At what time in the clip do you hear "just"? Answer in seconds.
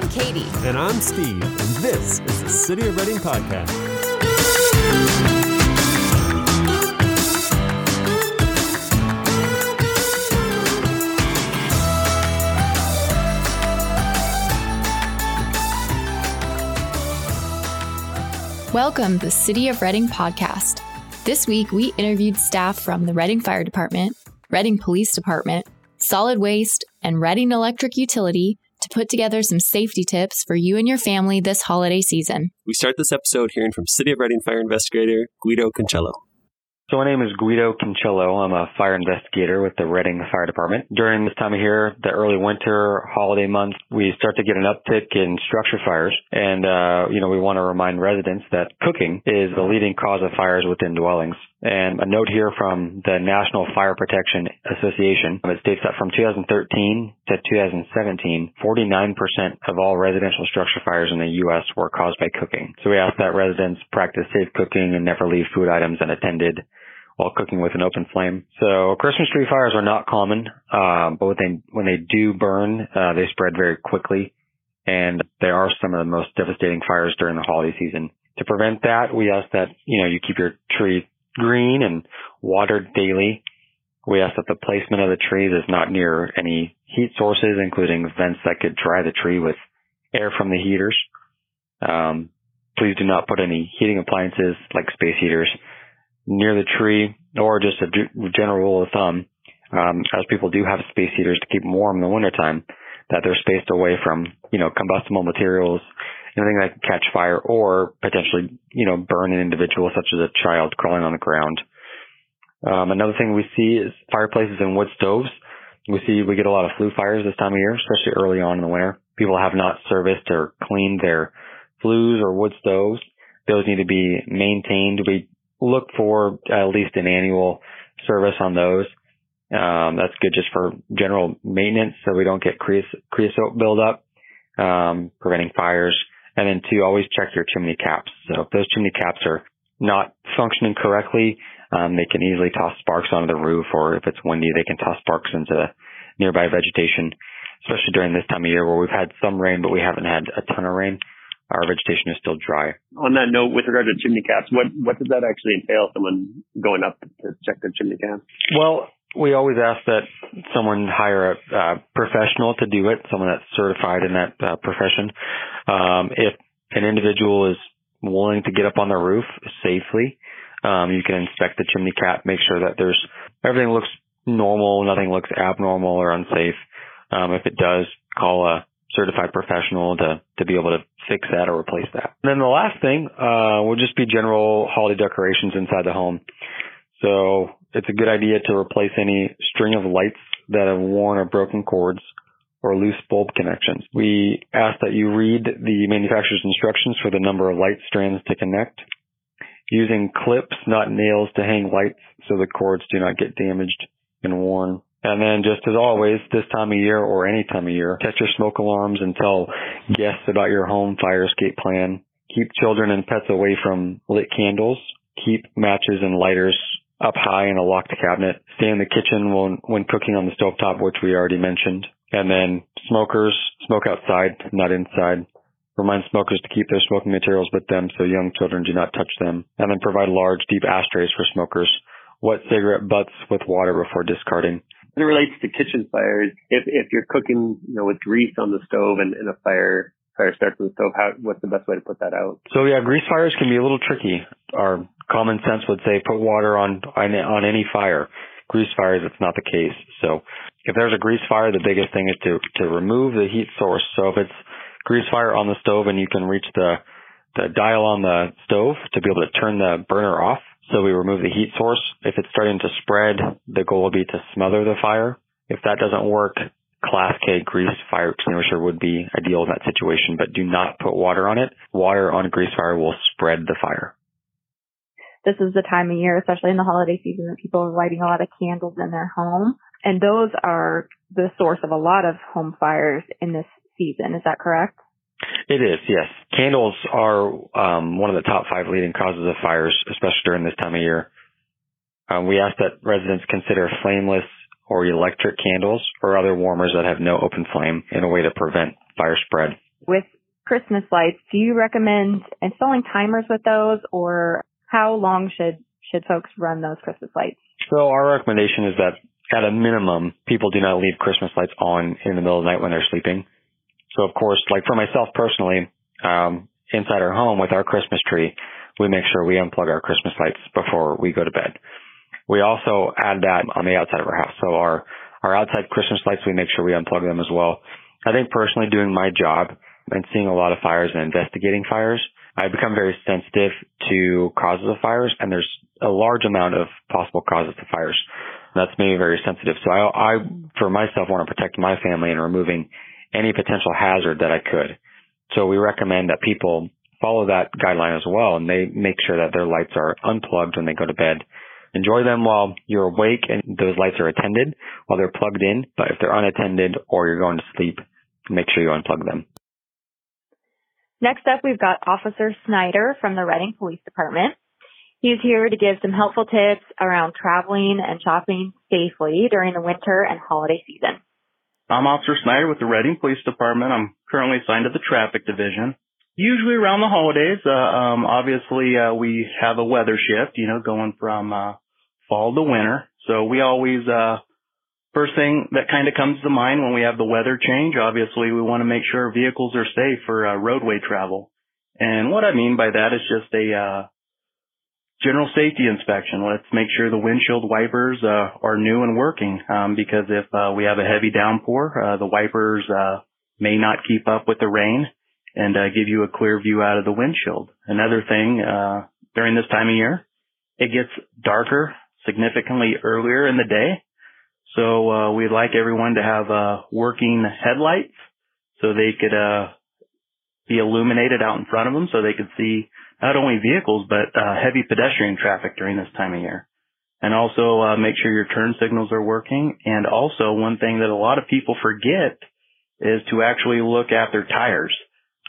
97.60-97.80, 130.32-130.48, 183.76-183.96, 205.42-205.66, 393.08-393.32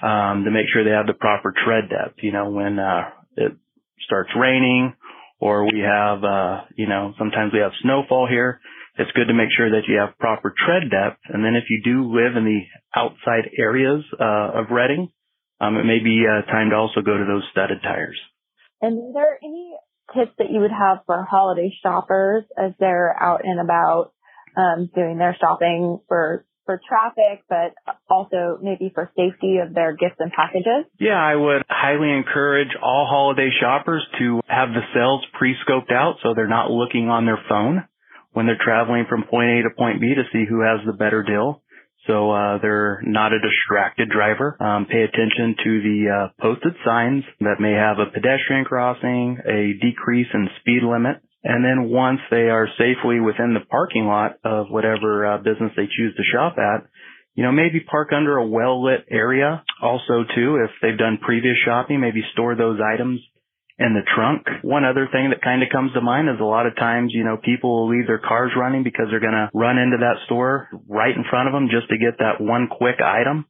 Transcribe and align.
um, 0.04 0.44
to 0.44 0.52
make 0.52 0.66
sure 0.74 0.84
they 0.84 0.90
have 0.90 1.08
the 1.08 1.14
proper 1.14 1.54
tread 1.64 1.90
depth. 1.90 2.20
You 2.24 2.34
know, 2.34 2.50
when 2.50 2.78
uh, 2.80 3.12
it 3.38 3.54
starts 4.06 4.32
raining 4.38 4.94
or 5.40 5.64
we 5.64 5.80
have, 5.80 6.24
uh, 6.24 6.62
you 6.76 6.88
know, 6.88 7.14
sometimes 7.18 7.54
we 7.54 7.60
have 7.60 7.72
snowfall 7.82 8.28
here, 8.28 8.60
it's 8.96 9.12
good 9.12 9.28
to 9.28 9.34
make 9.34 9.50
sure 9.56 9.70
that 9.72 9.88
you 9.88 9.98
have 10.00 10.18
proper 10.18 10.54
tread 10.54 10.90
depth. 10.90 11.20
And 11.30 11.44
then 11.44 11.56
if 11.56 11.66
you 11.70 11.82
do 11.84 12.12
live 12.12 12.36
in 12.36 12.46
the 12.46 12.62
outside 12.96 13.50
areas 13.58 14.04
uh, 14.20 14.60
of 14.60 14.72
Redding, 14.72 15.10
um, 15.60 15.78
it 15.78 15.86
may 15.86 16.00
be 16.00 16.26
uh, 16.28 16.46
time 16.52 16.72
to 16.72 16.76
also 16.76 17.02
go 17.02 17.18
to 17.18 17.26
those 17.26 17.44
studded 17.52 17.82
tires. 17.82 18.20
And 18.82 18.98
are 18.98 19.14
there 19.14 19.40
any 19.44 19.74
tips 20.14 20.36
that 20.40 20.52
you 20.52 20.60
would 20.60 20.72
have 20.72 21.00
for 21.06 21.24
holiday 21.24 21.72
shoppers 21.84 22.44
as 22.58 22.74
they're 22.80 23.16
out 23.22 23.42
and 23.44 23.62
about 23.62 24.12
um, 24.58 24.90
doing 24.94 25.18
their 25.18 25.38
shopping 25.40 26.00
for 26.08 26.46
for 26.66 26.80
traffic, 26.88 27.44
but 27.50 27.74
also 28.08 28.60
maybe 28.62 28.92
for 28.94 29.12
safety 29.18 29.58
of 29.58 29.74
their 29.74 29.94
gifts 29.94 30.18
and 30.20 30.32
packages? 30.32 30.86
Yeah, 31.00 31.18
I 31.18 31.36
would 31.36 31.64
highly 31.68 32.12
encourage 32.12 32.76
all 32.82 33.08
holiday 33.10 33.50
shoppers 33.60 34.06
to 34.20 34.42
have 34.48 34.70
the 34.70 34.82
sales 34.94 35.26
pre-scoped 35.38 35.92
out 35.92 36.18
so 36.22 36.34
they're 36.36 36.48
not 36.48 36.70
looking 36.70 37.10
on 37.10 37.26
their 37.26 37.40
phone 37.50 37.84
when 38.34 38.46
they're 38.46 38.62
traveling 38.64 39.06
from 39.10 39.24
point 39.24 39.50
A 39.50 39.64
to 39.64 39.76
point 39.78 40.02
B 40.02 40.14
to 40.16 40.24
see 40.32 40.46
who 40.48 40.62
has 40.62 40.80
the 40.86 40.94
better 40.94 41.24
deal. 41.24 41.62
So 42.08 42.32
uh, 42.32 42.58
they're 42.62 43.00
not 43.04 43.32
a 43.32 43.40
distracted 43.40 44.10
driver. 44.10 44.58
Um, 44.60 44.88
pay 44.88 45.04
attention 45.04 45.56
to 45.64 45.82
the 45.82 46.00
uh, 46.10 46.42
posted 46.42 46.74
signs 46.84 47.24
that 47.42 47.60
may 47.60 47.74
have 47.74 48.00
a 48.00 48.10
pedestrian 48.12 48.66
crossing, 48.66 49.38
a 49.46 49.74
decrease 49.80 50.28
in 50.34 50.50
speed 50.60 50.82
limit, 50.82 51.22
and 51.44 51.64
then 51.64 51.90
once 51.90 52.20
they 52.32 52.50
are 52.50 52.68
safely 52.78 53.20
within 53.20 53.54
the 53.54 53.66
parking 53.70 54.06
lot 54.06 54.38
of 54.44 54.68
whatever 54.70 55.26
uh, 55.26 55.38
business 55.38 55.72
they 55.76 55.86
choose 55.86 56.16
to 56.16 56.24
shop 56.34 56.56
at, 56.58 56.88
you 57.36 57.44
know, 57.44 57.52
maybe 57.52 57.80
park 57.80 58.10
under 58.14 58.38
a 58.38 58.48
well 58.48 58.84
lit 58.84 59.06
area. 59.10 59.64
Also, 59.82 60.26
too, 60.36 60.58
if 60.64 60.72
they've 60.82 60.98
done 60.98 61.20
previous 61.22 61.58
shopping, 61.66 62.02
maybe 62.02 62.24
store 62.34 62.56
those 62.56 62.80
items 62.82 63.22
in 63.82 63.98
the 63.98 64.06
trunk. 64.06 64.46
One 64.62 64.86
other 64.86 65.10
thing 65.12 65.34
that 65.34 65.42
kind 65.42 65.66
of 65.66 65.74
comes 65.74 65.92
to 65.94 66.02
mind 66.02 66.30
is 66.30 66.38
a 66.40 66.46
lot 66.46 66.70
of 66.70 66.78
times, 66.78 67.12
you 67.14 67.26
know, 67.26 67.36
people 67.42 67.74
will 67.74 67.90
leave 67.90 68.06
their 68.06 68.22
cars 68.22 68.54
running 68.54 68.84
because 68.86 69.10
they're 69.10 69.24
going 69.24 69.34
to 69.34 69.50
run 69.58 69.82
into 69.82 69.98
that 70.06 70.22
store 70.30 70.70
right 70.88 71.16
in 71.16 71.26
front 71.30 71.50
of 71.50 71.54
them 71.54 71.74
just 71.74 71.90
to 71.90 71.98
get 71.98 72.22
that 72.22 72.38
one 72.38 72.70
quick 72.70 73.02
item. 73.02 73.50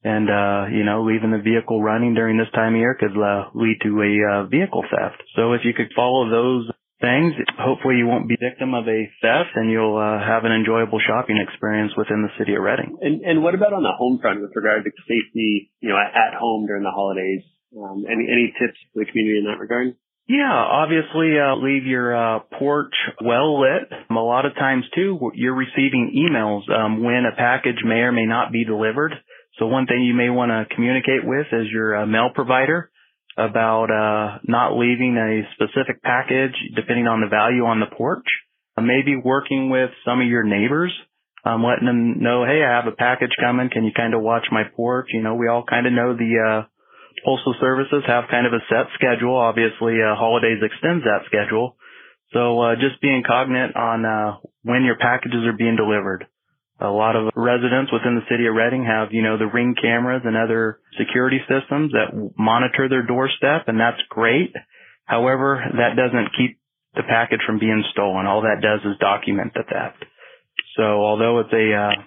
And, 0.00 0.30
uh, 0.30 0.72
you 0.72 0.84
know, 0.84 1.04
leaving 1.04 1.34
the 1.34 1.42
vehicle 1.42 1.82
running 1.82 2.14
during 2.14 2.38
this 2.38 2.48
time 2.54 2.72
of 2.74 2.80
year 2.80 2.96
could 2.96 3.12
uh, 3.12 3.50
lead 3.52 3.76
to 3.82 3.92
a 4.00 4.12
uh, 4.24 4.46
vehicle 4.46 4.84
theft. 4.88 5.20
So 5.34 5.52
if 5.52 5.62
you 5.64 5.74
could 5.74 5.92
follow 5.96 6.30
those 6.30 6.70
things, 7.00 7.34
hopefully 7.58 7.96
you 8.00 8.06
won't 8.06 8.28
be 8.28 8.38
victim 8.40 8.72
of 8.72 8.88
a 8.88 9.10
theft 9.20 9.52
and 9.56 9.68
you'll 9.68 9.98
uh, 9.98 10.22
have 10.22 10.44
an 10.44 10.52
enjoyable 10.52 11.00
shopping 11.04 11.36
experience 11.36 11.92
within 11.98 12.22
the 12.22 12.32
city 12.38 12.54
of 12.54 12.62
Redding. 12.62 12.96
And, 13.02 13.20
and 13.20 13.42
what 13.42 13.54
about 13.54 13.74
on 13.74 13.82
the 13.82 13.92
home 13.92 14.22
front 14.22 14.40
with 14.40 14.54
regard 14.54 14.84
to 14.84 14.90
safety, 15.04 15.74
you 15.80 15.90
know, 15.90 15.98
at 15.98 16.38
home 16.38 16.66
during 16.66 16.84
the 16.84 16.94
holidays? 16.94 17.42
Um, 17.76 18.04
any 18.08 18.26
any 18.30 18.54
tips 18.58 18.78
for 18.92 19.04
the 19.04 19.10
community 19.10 19.38
in 19.38 19.44
that 19.44 19.60
regard? 19.60 19.96
Yeah, 20.28 20.50
obviously, 20.50 21.38
uh, 21.38 21.54
leave 21.56 21.86
your 21.86 22.16
uh, 22.16 22.40
porch 22.58 22.94
well 23.22 23.60
lit. 23.60 23.92
A 24.10 24.14
lot 24.14 24.44
of 24.44 24.54
times 24.54 24.84
too, 24.94 25.30
you're 25.34 25.54
receiving 25.54 26.12
emails 26.16 26.68
um, 26.68 27.04
when 27.04 27.24
a 27.26 27.36
package 27.36 27.78
may 27.84 28.00
or 28.00 28.12
may 28.12 28.26
not 28.26 28.50
be 28.50 28.64
delivered. 28.64 29.12
So 29.58 29.66
one 29.66 29.86
thing 29.86 30.02
you 30.02 30.14
may 30.14 30.28
want 30.28 30.50
to 30.50 30.74
communicate 30.74 31.24
with 31.24 31.46
is 31.52 31.68
your 31.70 32.02
uh, 32.02 32.06
mail 32.06 32.30
provider 32.34 32.90
about 33.38 33.90
uh, 33.90 34.38
not 34.44 34.76
leaving 34.76 35.16
a 35.16 35.46
specific 35.54 36.02
package 36.02 36.54
depending 36.74 37.06
on 37.06 37.20
the 37.20 37.28
value 37.28 37.64
on 37.64 37.80
the 37.80 37.86
porch. 37.86 38.26
Uh, 38.76 38.82
maybe 38.82 39.16
working 39.16 39.70
with 39.70 39.90
some 40.04 40.20
of 40.20 40.26
your 40.26 40.42
neighbors, 40.42 40.92
um, 41.44 41.62
letting 41.62 41.86
them 41.86 42.20
know, 42.20 42.44
hey, 42.44 42.64
I 42.64 42.76
have 42.76 42.86
a 42.92 42.96
package 42.96 43.32
coming. 43.40 43.70
Can 43.70 43.84
you 43.84 43.92
kind 43.96 44.12
of 44.12 44.22
watch 44.22 44.46
my 44.50 44.64
porch? 44.74 45.08
You 45.12 45.22
know, 45.22 45.36
we 45.36 45.48
all 45.48 45.64
kind 45.64 45.86
of 45.86 45.92
know 45.92 46.16
the 46.16 46.64
uh, 46.64 46.66
postal 47.24 47.54
services 47.60 48.04
have 48.06 48.24
kind 48.30 48.46
of 48.46 48.52
a 48.52 48.62
set 48.68 48.86
schedule. 48.94 49.36
Obviously, 49.36 49.98
uh, 50.02 50.14
holidays 50.14 50.62
extends 50.62 51.04
that 51.04 51.24
schedule. 51.26 51.76
So 52.32 52.60
uh, 52.60 52.74
just 52.74 53.00
being 53.00 53.22
cognizant 53.26 53.76
on 53.76 54.04
uh, 54.04 54.38
when 54.62 54.84
your 54.84 54.96
packages 54.96 55.46
are 55.46 55.56
being 55.56 55.76
delivered. 55.76 56.26
A 56.78 56.88
lot 56.92 57.16
of 57.16 57.32
residents 57.34 57.90
within 57.90 58.16
the 58.16 58.26
city 58.28 58.46
of 58.46 58.54
Redding 58.54 58.84
have, 58.84 59.08
you 59.10 59.22
know, 59.22 59.38
the 59.38 59.48
ring 59.48 59.74
cameras 59.80 60.22
and 60.26 60.36
other 60.36 60.80
security 60.98 61.40
systems 61.48 61.92
that 61.92 62.12
monitor 62.36 62.88
their 62.90 63.06
doorstep, 63.06 63.68
and 63.68 63.80
that's 63.80 64.02
great. 64.10 64.52
However, 65.06 65.64
that 65.72 65.96
doesn't 65.96 66.36
keep 66.36 66.60
the 66.94 67.02
package 67.08 67.40
from 67.46 67.58
being 67.58 67.82
stolen. 67.92 68.26
All 68.26 68.42
that 68.42 68.60
does 68.60 68.80
is 68.84 68.98
document 69.00 69.54
the 69.54 69.62
theft. 69.62 70.04
So 70.76 70.82
although 70.82 71.40
it's 71.40 71.52
a, 71.52 71.72
uh, 71.72 72.02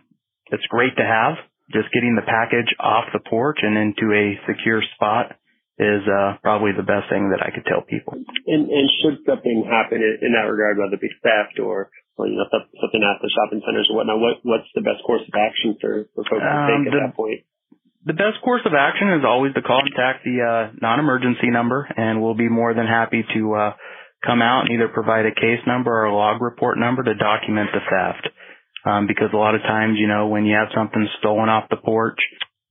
it's 0.51 0.66
great 0.70 0.96
to 0.98 1.04
have, 1.04 1.38
just 1.71 1.93
getting 1.93 2.15
the 2.17 2.25
package 2.25 2.69
off 2.79 3.05
the 3.13 3.21
porch 3.29 3.59
and 3.61 3.77
into 3.77 4.09
a 4.13 4.38
secure 4.49 4.81
spot 4.95 5.38
is 5.79 6.03
uh, 6.03 6.35
probably 6.43 6.75
the 6.75 6.83
best 6.83 7.07
thing 7.07 7.31
that 7.31 7.39
I 7.39 7.55
could 7.55 7.63
tell 7.63 7.79
people. 7.81 8.19
And, 8.19 8.67
and 8.67 8.85
should 8.99 9.23
something 9.23 9.63
happen 9.63 10.03
in, 10.03 10.35
that 10.35 10.51
regard, 10.51 10.75
whether 10.75 10.99
it 10.99 11.01
be 11.01 11.13
theft 11.23 11.55
or, 11.55 11.88
or 12.19 12.27
you 12.27 12.35
know 12.35 12.49
something 12.51 12.99
at 12.99 13.23
the 13.23 13.31
shopping 13.31 13.63
centers 13.63 13.88
or 13.88 14.03
whatnot, 14.03 14.19
what 14.19 14.43
what's 14.43 14.67
the 14.75 14.83
best 14.83 14.99
course 15.07 15.23
of 15.23 15.31
action 15.31 15.79
for, 15.79 16.03
for 16.13 16.27
folks 16.27 16.43
to 16.43 16.59
take 16.67 16.83
um, 16.83 16.88
at 16.91 16.95
that 16.99 17.15
point? 17.15 17.47
The 18.03 18.17
best 18.17 18.43
course 18.43 18.63
of 18.67 18.75
action 18.75 19.15
is 19.15 19.23
always 19.23 19.55
to 19.55 19.63
contact 19.63 20.27
the 20.27 20.43
uh, 20.43 20.75
non-emergency 20.81 21.47
number, 21.47 21.88
and 21.88 22.19
we'll 22.19 22.35
be 22.35 22.49
more 22.49 22.73
than 22.73 22.88
happy 22.88 23.23
to 23.35 23.41
uh, 23.55 23.71
come 24.25 24.41
out 24.41 24.67
and 24.67 24.75
either 24.75 24.88
provide 24.91 25.25
a 25.27 25.35
case 25.35 25.63
number 25.67 25.91
or 25.91 26.11
a 26.11 26.15
log 26.15 26.41
report 26.41 26.77
number 26.77 27.03
to 27.03 27.15
document 27.15 27.69
the 27.71 27.79
theft. 27.88 28.35
Um, 28.86 29.07
because 29.07 29.29
a 29.33 29.38
lot 29.38 29.55
of 29.55 29.62
times, 29.62 30.00
you 30.00 30.07
know, 30.07 30.27
when 30.27 30.45
you 30.45 30.55
have 30.55 30.69
something 30.74 31.07
stolen 31.19 31.50
off 31.50 31.69
the 31.69 31.77
porch, 31.77 32.19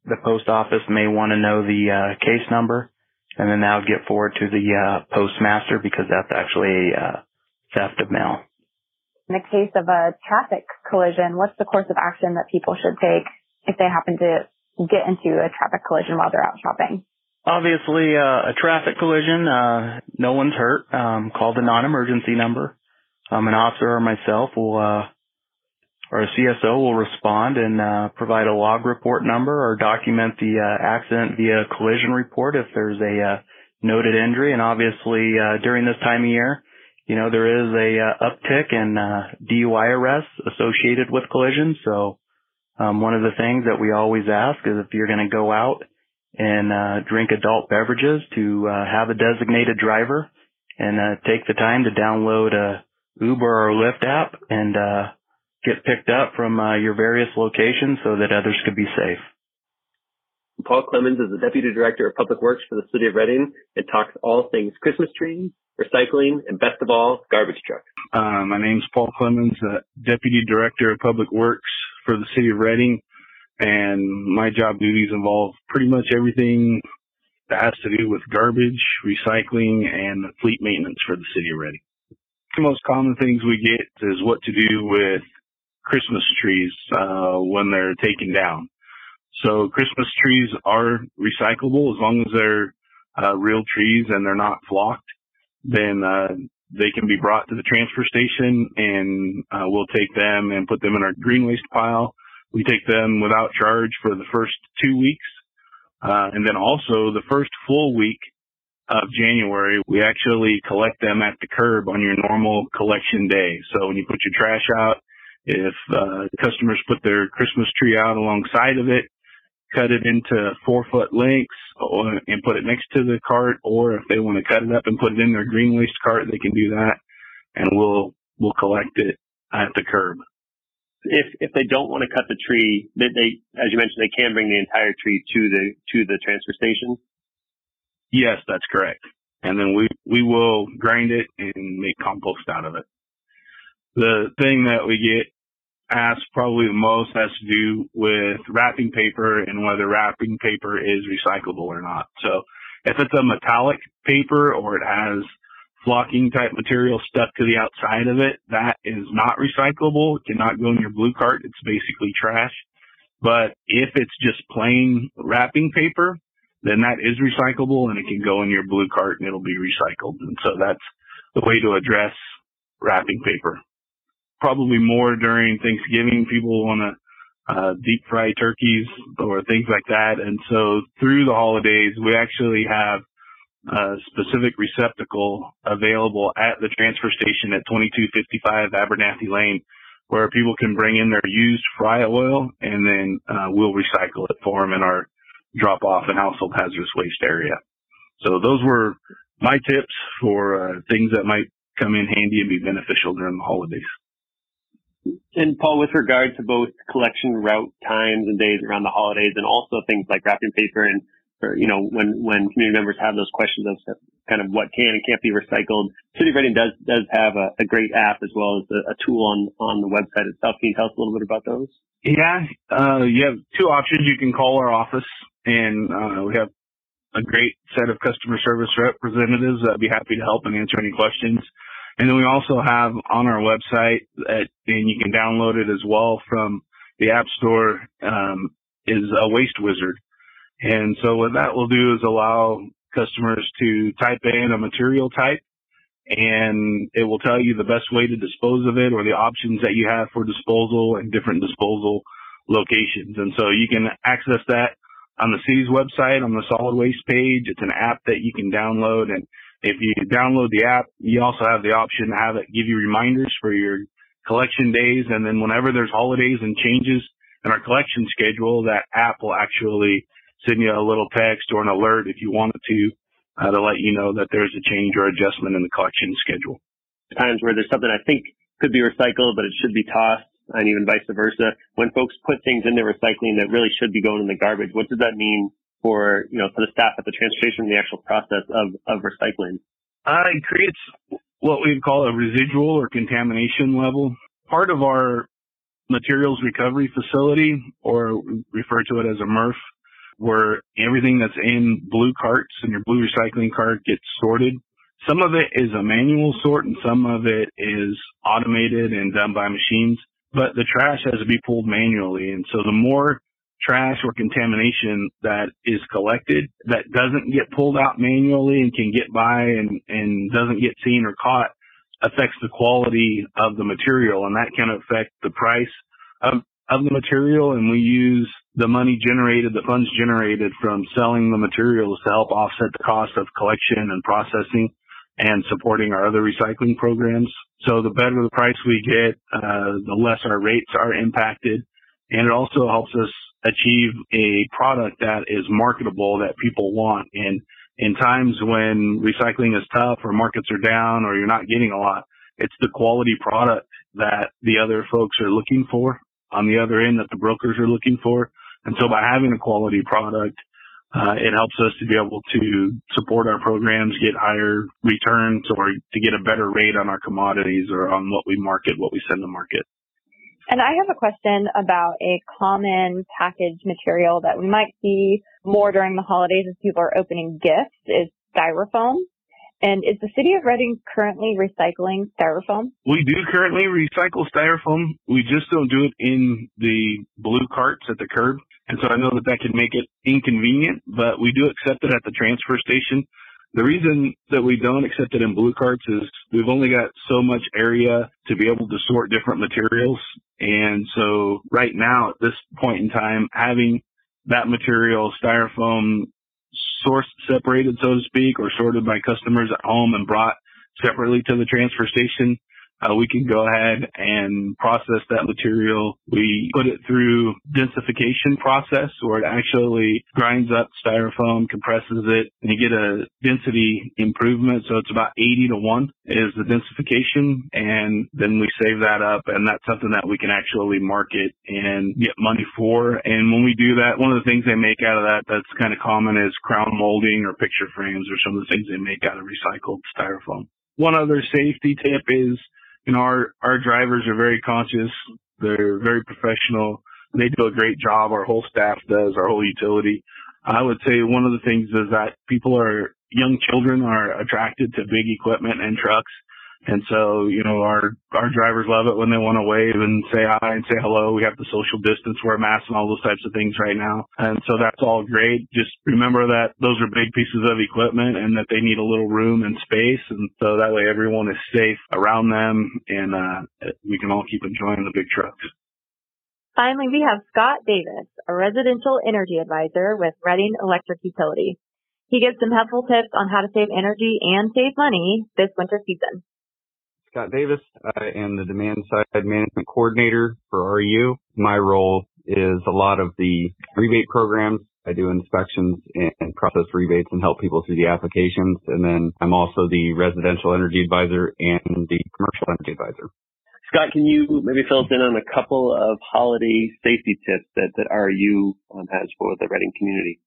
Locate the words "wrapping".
148.48-148.90, 149.86-150.38, 165.16-165.72, 172.80-173.20, 210.24-210.52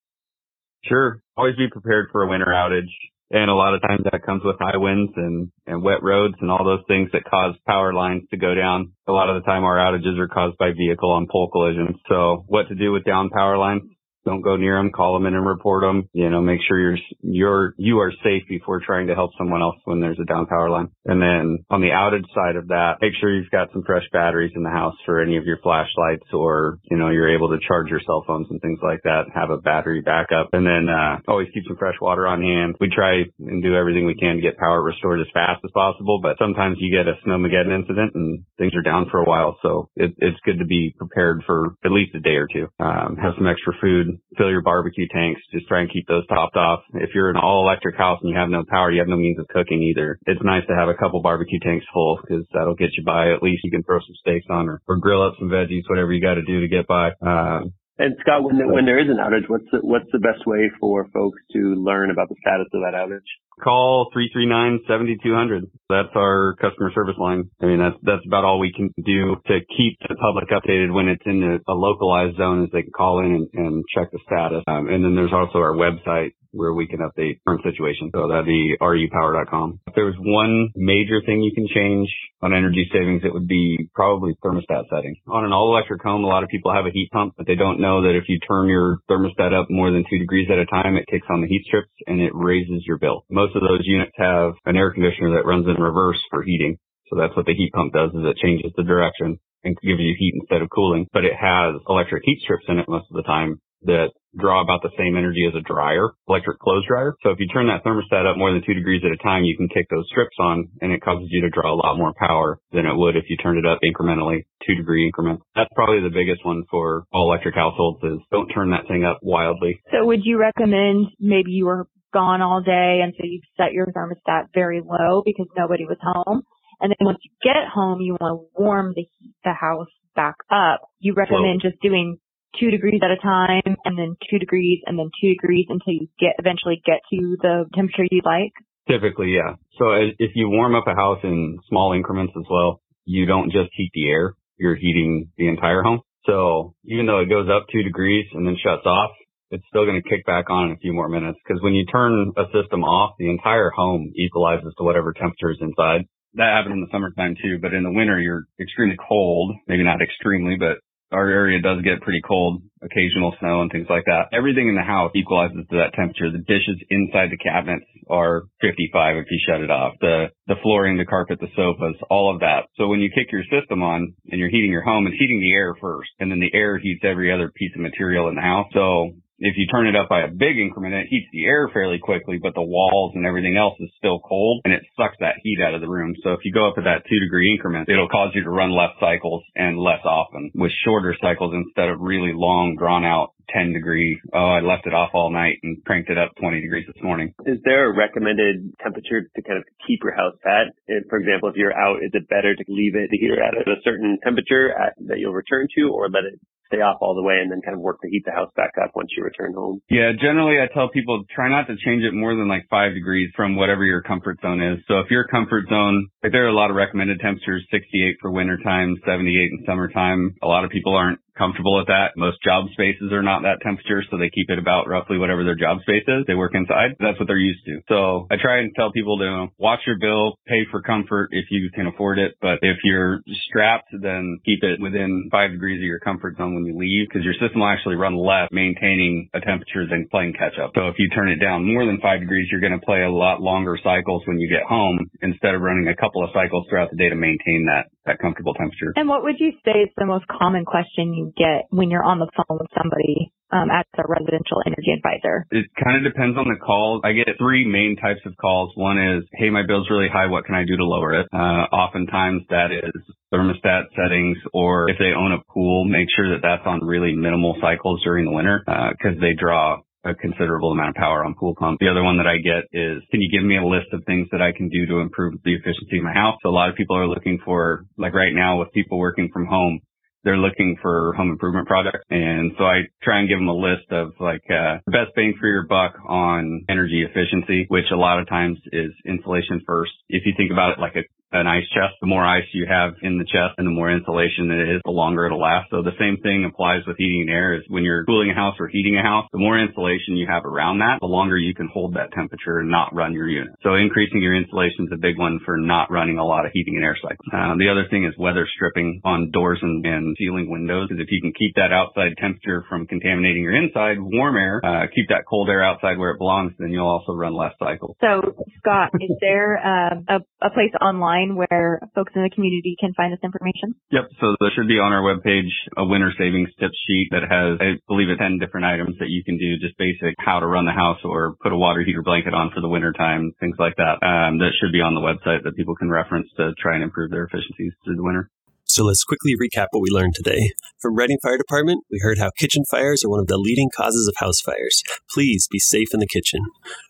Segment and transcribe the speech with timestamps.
[0.86, 1.24] Sure.
[1.38, 2.90] Always be prepared for a winter outage.
[3.34, 6.52] And a lot of times that comes with high winds and, and wet roads and
[6.52, 8.92] all those things that cause power lines to go down.
[9.08, 11.96] A lot of the time our outages are caused by vehicle on pole collisions.
[12.10, 13.84] So what to do with down power lines?
[14.26, 14.92] Don't go near them.
[14.92, 16.10] Call them in and report them.
[16.14, 19.78] You know, make sure you're you're you are safe before trying to help someone else
[19.86, 20.90] when there's a down power line.
[21.06, 24.54] And then on the outage side of that, make sure you've got some fresh batteries
[24.56, 27.90] in the house for any of your flashlights, or you know you're able to charge
[27.90, 29.26] your cell phones and things like that.
[29.34, 32.76] Have a battery backup, and then uh, always keep some fresh water on hand.
[32.80, 36.20] We try and do everything we can to get power restored as fast as possible,
[36.22, 39.58] but sometimes you get a snowmageddon incident and things are down for a while.
[39.62, 42.68] So it, it's good to be prepared for at least a day or two.
[42.80, 45.42] Um, have some extra food fill your barbecue tanks.
[45.52, 46.82] Just try and keep those topped off.
[46.94, 49.40] If you're an all electric house and you have no power, you have no means
[49.40, 50.20] of cooking either.
[50.26, 53.32] It's nice to have a couple barbecue tanks full because that'll get you by.
[53.32, 56.12] At least you can throw some steaks on or, or grill up some veggies, whatever
[56.12, 57.12] you got to do to get by.
[57.22, 60.72] Um, And Scott, when when there is an outage, what's the, what's the best way
[60.80, 63.30] for folks to learn about the status of that outage?
[63.62, 65.70] Call 339-7200.
[65.88, 67.52] That's our customer service line.
[67.62, 71.10] I mean, that's, that's about all we can do to keep the public updated when
[71.10, 74.18] it's in a, a localized zone is they can call in and, and check the
[74.26, 74.64] status.
[74.66, 78.12] Um, and then there's also our website where we can update current situation.
[78.14, 79.80] So that'd be rupower.com.
[79.88, 82.10] If there was one major thing you can change
[82.42, 85.18] on energy savings, it would be probably thermostat settings.
[85.28, 87.56] On an all electric home, a lot of people have a heat pump, but they
[87.56, 90.66] don't know that if you turn your thermostat up more than two degrees at a
[90.66, 93.26] time, it kicks on the heat strips and it raises your bill.
[93.30, 96.78] Most of those units have an air conditioner that runs in reverse for heating.
[97.10, 100.16] So that's what the heat pump does is it changes the direction and gives you
[100.18, 103.24] heat instead of cooling, but it has electric heat strips in it most of the
[103.24, 107.16] time that draw about the same energy as a dryer, electric clothes dryer.
[107.24, 109.58] So if you turn that thermostat up more than two degrees at a time, you
[109.58, 112.60] can kick those strips on and it causes you to draw a lot more power
[112.72, 115.44] than it would if you turned it up incrementally, two degree increments.
[115.56, 119.20] That's probably the biggest one for all electric households is don't turn that thing up
[119.22, 119.82] wildly.
[119.92, 123.88] So would you recommend maybe you were gone all day and so you set your
[123.88, 126.44] thermostat very low because nobody was home?
[126.80, 130.36] And then once you get home, you want to warm the, heat the house back
[130.50, 130.82] up.
[131.00, 132.18] You recommend just doing
[132.60, 136.08] two degrees at a time and then two degrees and then two degrees until you
[136.20, 138.54] get eventually get to the temperature you like?
[138.90, 139.56] Typically, yeah.
[139.78, 143.70] So if you warm up a house in small increments as well, you don't just
[143.74, 146.02] heat the air, you're heating the entire home.
[146.26, 149.12] So even though it goes up two degrees and then shuts off,
[149.50, 151.86] it's still going to kick back on in a few more minutes because when you
[151.86, 156.08] turn a system off, the entire home equalizes to whatever temperature is inside.
[156.36, 160.02] That happens in the summertime too, but in the winter you're extremely cold, maybe not
[160.02, 160.80] extremely, but
[161.12, 164.32] our area does get pretty cold, occasional snow and things like that.
[164.34, 166.32] Everything in the house equalizes to that temperature.
[166.32, 169.94] The dishes inside the cabinets are 55 if you shut it off.
[170.00, 172.68] The the flooring, the carpet, the sofas, all of that.
[172.76, 175.54] So when you kick your system on and you're heating your home, it's heating the
[175.54, 178.68] air first, and then the air heats every other piece of material in the house.
[178.74, 181.98] So if you turn it up by a big increment, it heats the air fairly
[181.98, 185.58] quickly, but the walls and everything else is still cold and it sucks that heat
[185.66, 186.14] out of the room.
[186.24, 188.72] So if you go up at that two degree increment, it'll cause you to run
[188.72, 193.74] less cycles and less often with shorter cycles instead of really long drawn out 10
[193.74, 194.22] degree.
[194.32, 197.34] Oh, I left it off all night and cranked it up 20 degrees this morning.
[197.46, 200.72] Is there a recommended temperature to kind of keep your house at?
[200.88, 203.58] If, for example, if you're out, is it better to leave it the heater at
[203.58, 206.40] a certain temperature at, that you'll return to or let it
[206.72, 208.72] stay off all the way and then kind of work to heat the house back
[208.82, 209.82] up once you return home?
[209.90, 213.30] Yeah, generally I tell people try not to change it more than like five degrees
[213.36, 214.80] from whatever your comfort zone is.
[214.88, 218.32] So if your comfort zone, like there are a lot of recommended temperatures, 68 for
[218.32, 220.36] winter time, 78 in summertime.
[220.42, 222.14] A lot of people aren't comfortable with that.
[222.16, 225.56] Most job spaces are not that temperature, so they keep it about roughly whatever their
[225.56, 226.26] job space is.
[226.28, 226.96] They work inside.
[227.00, 227.82] That's what they're used to.
[227.88, 231.70] So I try and tell people to watch your bill, pay for comfort if you
[231.74, 232.36] can afford it.
[232.42, 236.70] But if you're strapped, then keep it within five degrees of your comfort zone when
[236.70, 240.58] you leave because your system will actually run less maintaining a temperature than playing catch
[240.62, 240.72] up.
[240.76, 243.10] So if you turn it down more than five degrees, you're going to play a
[243.10, 246.92] lot longer cycles when you get home instead of running a couple of cycles throughout
[246.92, 248.94] the day to maintain that, that comfortable temperature.
[248.96, 252.20] And what would you say is the most common question you get when you're on
[252.20, 255.46] the phone with somebody um, as a residential energy advisor?
[255.52, 257.02] It kind of depends on the call.
[257.04, 258.72] I get three main types of calls.
[258.76, 260.28] One is, hey, my bill's really high.
[260.28, 261.28] What can I do to lower it?
[261.32, 262.96] Uh, oftentimes that is
[263.34, 267.56] thermostat settings or if they own a pool, make sure that that's on really minimal
[267.62, 271.56] cycles during the winter because uh, they draw a considerable amount of power on pool
[271.56, 271.78] pumps.
[271.80, 274.28] The other one that I get is, can you give me a list of things
[274.32, 276.38] that I can do to improve the efficiency of my house?
[276.42, 279.46] So a lot of people are looking for, like right now with people working from
[279.46, 279.80] home,
[280.24, 282.06] they're looking for home improvement projects.
[282.10, 285.34] And so I try and give them a list of like, uh, the best bang
[285.40, 289.92] for your buck on energy efficiency, which a lot of times is insulation first.
[290.10, 291.96] If you think about it like a an ice chest.
[292.02, 294.92] The more ice you have in the chest and the more insulation it is, the
[294.92, 295.70] longer it'll last.
[295.72, 298.56] So the same thing applies with heating and air is when you're cooling a house
[298.60, 301.70] or heating a house, the more insulation you have around that, the longer you can
[301.72, 303.54] hold that temperature and not run your unit.
[303.64, 306.76] So increasing your insulation is a big one for not running a lot of heating
[306.76, 307.28] and air cycles.
[307.32, 311.12] Uh, the other thing is weather stripping on doors and, and sealing windows because if
[311.12, 315.24] you can keep that outside temperature from contaminating your inside, warm air, uh, keep that
[315.30, 317.96] cold air outside where it belongs, then you'll also run less cycles.
[318.02, 322.76] So Scott, is there uh, a, a place online online where folks in the community
[322.80, 323.76] can find this information?
[323.92, 324.10] Yep.
[324.20, 327.80] So there should be on our webpage a winter savings tips sheet that has, I
[327.88, 330.72] believe, it 10 different items that you can do, just basic how to run the
[330.72, 334.02] house or put a water heater blanket on for the winter time, things like that.
[334.02, 337.12] Um, that should be on the website that people can reference to try and improve
[337.12, 338.30] their efficiencies through the winter.
[338.74, 340.54] So let's quickly recap what we learned today.
[340.80, 344.08] From Redding Fire Department, we heard how kitchen fires are one of the leading causes
[344.08, 344.82] of house fires.
[345.14, 346.40] Please be safe in the kitchen.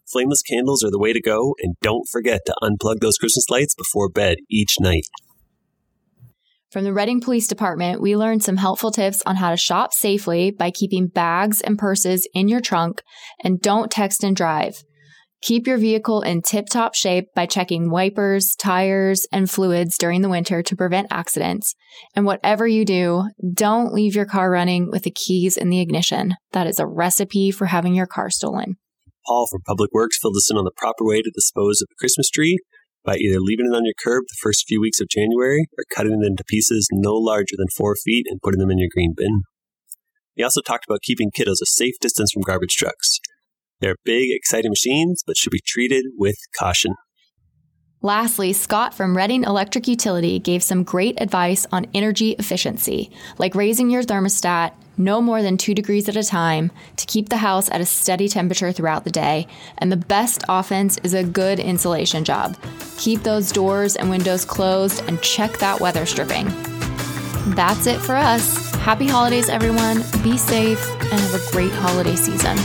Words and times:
Flameless 0.08 0.44
candles 0.44 0.84
are 0.84 0.92
the 0.92 1.00
way 1.00 1.12
to 1.12 1.20
go, 1.20 1.56
and 1.60 1.74
don't 1.82 2.08
forget 2.08 2.42
to 2.46 2.56
unplug 2.62 3.00
those 3.00 3.18
Christmas 3.18 3.50
lights 3.50 3.74
before 3.74 4.10
bed 4.10 4.38
each 4.48 4.76
night. 4.80 5.08
From 6.70 6.84
the 6.84 6.94
Redding 6.94 7.20
Police 7.20 7.48
Department, 7.48 8.00
we 8.00 8.16
learned 8.16 8.44
some 8.44 8.58
helpful 8.58 8.92
tips 8.92 9.24
on 9.26 9.38
how 9.38 9.50
to 9.50 9.58
shop 9.58 9.92
safely 9.92 10.52
by 10.52 10.70
keeping 10.70 11.08
bags 11.08 11.62
and 11.62 11.80
purses 11.80 12.30
in 12.36 12.48
your 12.48 12.62
trunk 12.62 13.02
and 13.44 13.60
don't 13.60 13.90
text 13.90 14.24
and 14.24 14.36
drive. 14.36 14.84
Keep 15.42 15.66
your 15.66 15.78
vehicle 15.78 16.22
in 16.22 16.44
tip 16.44 16.68
top 16.68 16.94
shape 16.94 17.30
by 17.34 17.48
checking 17.48 17.90
wipers, 17.90 18.56
tires, 18.60 19.26
and 19.32 19.50
fluids 19.50 19.98
during 19.98 20.22
the 20.22 20.30
winter 20.30 20.62
to 20.62 20.76
prevent 20.76 21.08
accidents. 21.10 21.74
And 22.16 22.26
whatever 22.26 22.68
you 22.68 22.86
do, 22.86 23.24
don't 23.52 23.92
leave 23.92 24.16
your 24.16 24.28
car 24.28 24.52
running 24.52 24.92
with 24.92 25.02
the 25.02 25.12
keys 25.12 25.58
in 25.58 25.70
the 25.70 25.80
ignition. 25.80 26.36
That 26.52 26.68
is 26.68 26.78
a 26.78 26.86
recipe 26.86 27.50
for 27.50 27.66
having 27.66 27.96
your 27.96 28.06
car 28.06 28.30
stolen. 28.30 28.76
Paul 29.26 29.48
from 29.50 29.62
Public 29.66 29.92
Works 29.94 30.20
filled 30.22 30.36
us 30.36 30.50
in 30.52 30.58
on 30.58 30.64
the 30.64 30.72
proper 30.78 31.06
way 31.06 31.22
to 31.22 31.32
dispose 31.34 31.82
of 31.82 31.88
a 31.92 32.00
Christmas 32.00 32.30
tree 32.30 32.60
by 33.04 33.18
either 33.18 33.40
leaving 33.40 33.66
it 33.66 33.76
on 33.76 33.86
your 33.86 33.96
curb 34.04 34.24
the 34.28 34.38
first 34.42 34.66
few 34.68 34.80
weeks 34.80 35.00
of 35.00 35.10
January 35.10 35.66
or 35.76 35.86
cutting 35.96 36.22
it 36.22 36.26
into 36.26 36.44
pieces 36.44 36.88
no 36.92 37.14
larger 37.14 37.56
than 37.58 37.68
four 37.76 37.96
feet 37.96 38.28
and 38.30 38.42
putting 38.42 38.60
them 38.60 38.70
in 38.70 38.78
your 38.78 38.90
green 38.94 39.14
bin. 39.18 39.42
He 40.36 40.44
also 40.44 40.62
talked 40.62 40.86
about 40.88 41.02
keeping 41.02 41.32
kiddos 41.32 41.62
a 41.62 41.66
safe 41.66 41.96
distance 42.00 42.32
from 42.32 42.44
garbage 42.44 42.76
trucks. 42.76 43.20
They're 43.82 43.96
big, 44.06 44.30
exciting 44.32 44.72
machines, 44.72 45.24
but 45.26 45.38
should 45.38 45.52
be 45.52 45.62
treated 45.66 46.06
with 46.18 46.38
caution. 46.58 46.94
Lastly, 48.04 48.52
Scott 48.54 48.96
from 48.96 49.16
Redding 49.16 49.44
Electric 49.44 49.88
Utility 49.88 50.40
gave 50.40 50.64
some 50.64 50.84
great 50.84 51.22
advice 51.22 51.68
on 51.72 51.86
energy 51.94 52.32
efficiency, 52.32 53.12
like 53.38 53.54
raising 53.54 53.92
your 53.92 54.02
thermostat 54.02 54.74
no 54.98 55.22
more 55.22 55.44
than 55.44 55.56
two 55.56 55.76
degrees 55.76 56.10
at 56.10 56.16
a 56.16 56.24
time 56.24 56.72
to 56.98 57.06
keep 57.06 57.30
the 57.30 57.38
house 57.38 57.70
at 57.70 57.80
a 57.82 57.86
steady 57.86 58.28
temperature 58.28 58.72
throughout 58.72 59.04
the 59.04 59.12
day. 59.12 59.48
And 59.78 59.92
the 59.92 59.98
best 59.98 60.44
offense 60.50 60.98
is 61.04 61.14
a 61.14 61.24
good 61.24 61.60
insulation 61.60 62.24
job. 62.24 62.58
Keep 62.98 63.22
those 63.22 63.52
doors 63.52 63.96
and 63.96 64.10
windows 64.10 64.46
closed 64.46 65.04
and 65.08 65.22
check 65.22 65.60
that 65.60 65.80
weather 65.80 66.08
stripping. 66.08 66.48
That's 67.56 67.86
it 67.86 68.00
for 68.00 68.16
us. 68.16 68.74
Happy 68.76 69.08
holidays, 69.08 69.48
everyone. 69.48 69.98
Be 70.24 70.38
safe 70.38 70.90
and 71.02 71.20
have 71.20 71.36
a 71.36 71.52
great 71.52 71.72
holiday 71.72 72.16
season. 72.16 72.58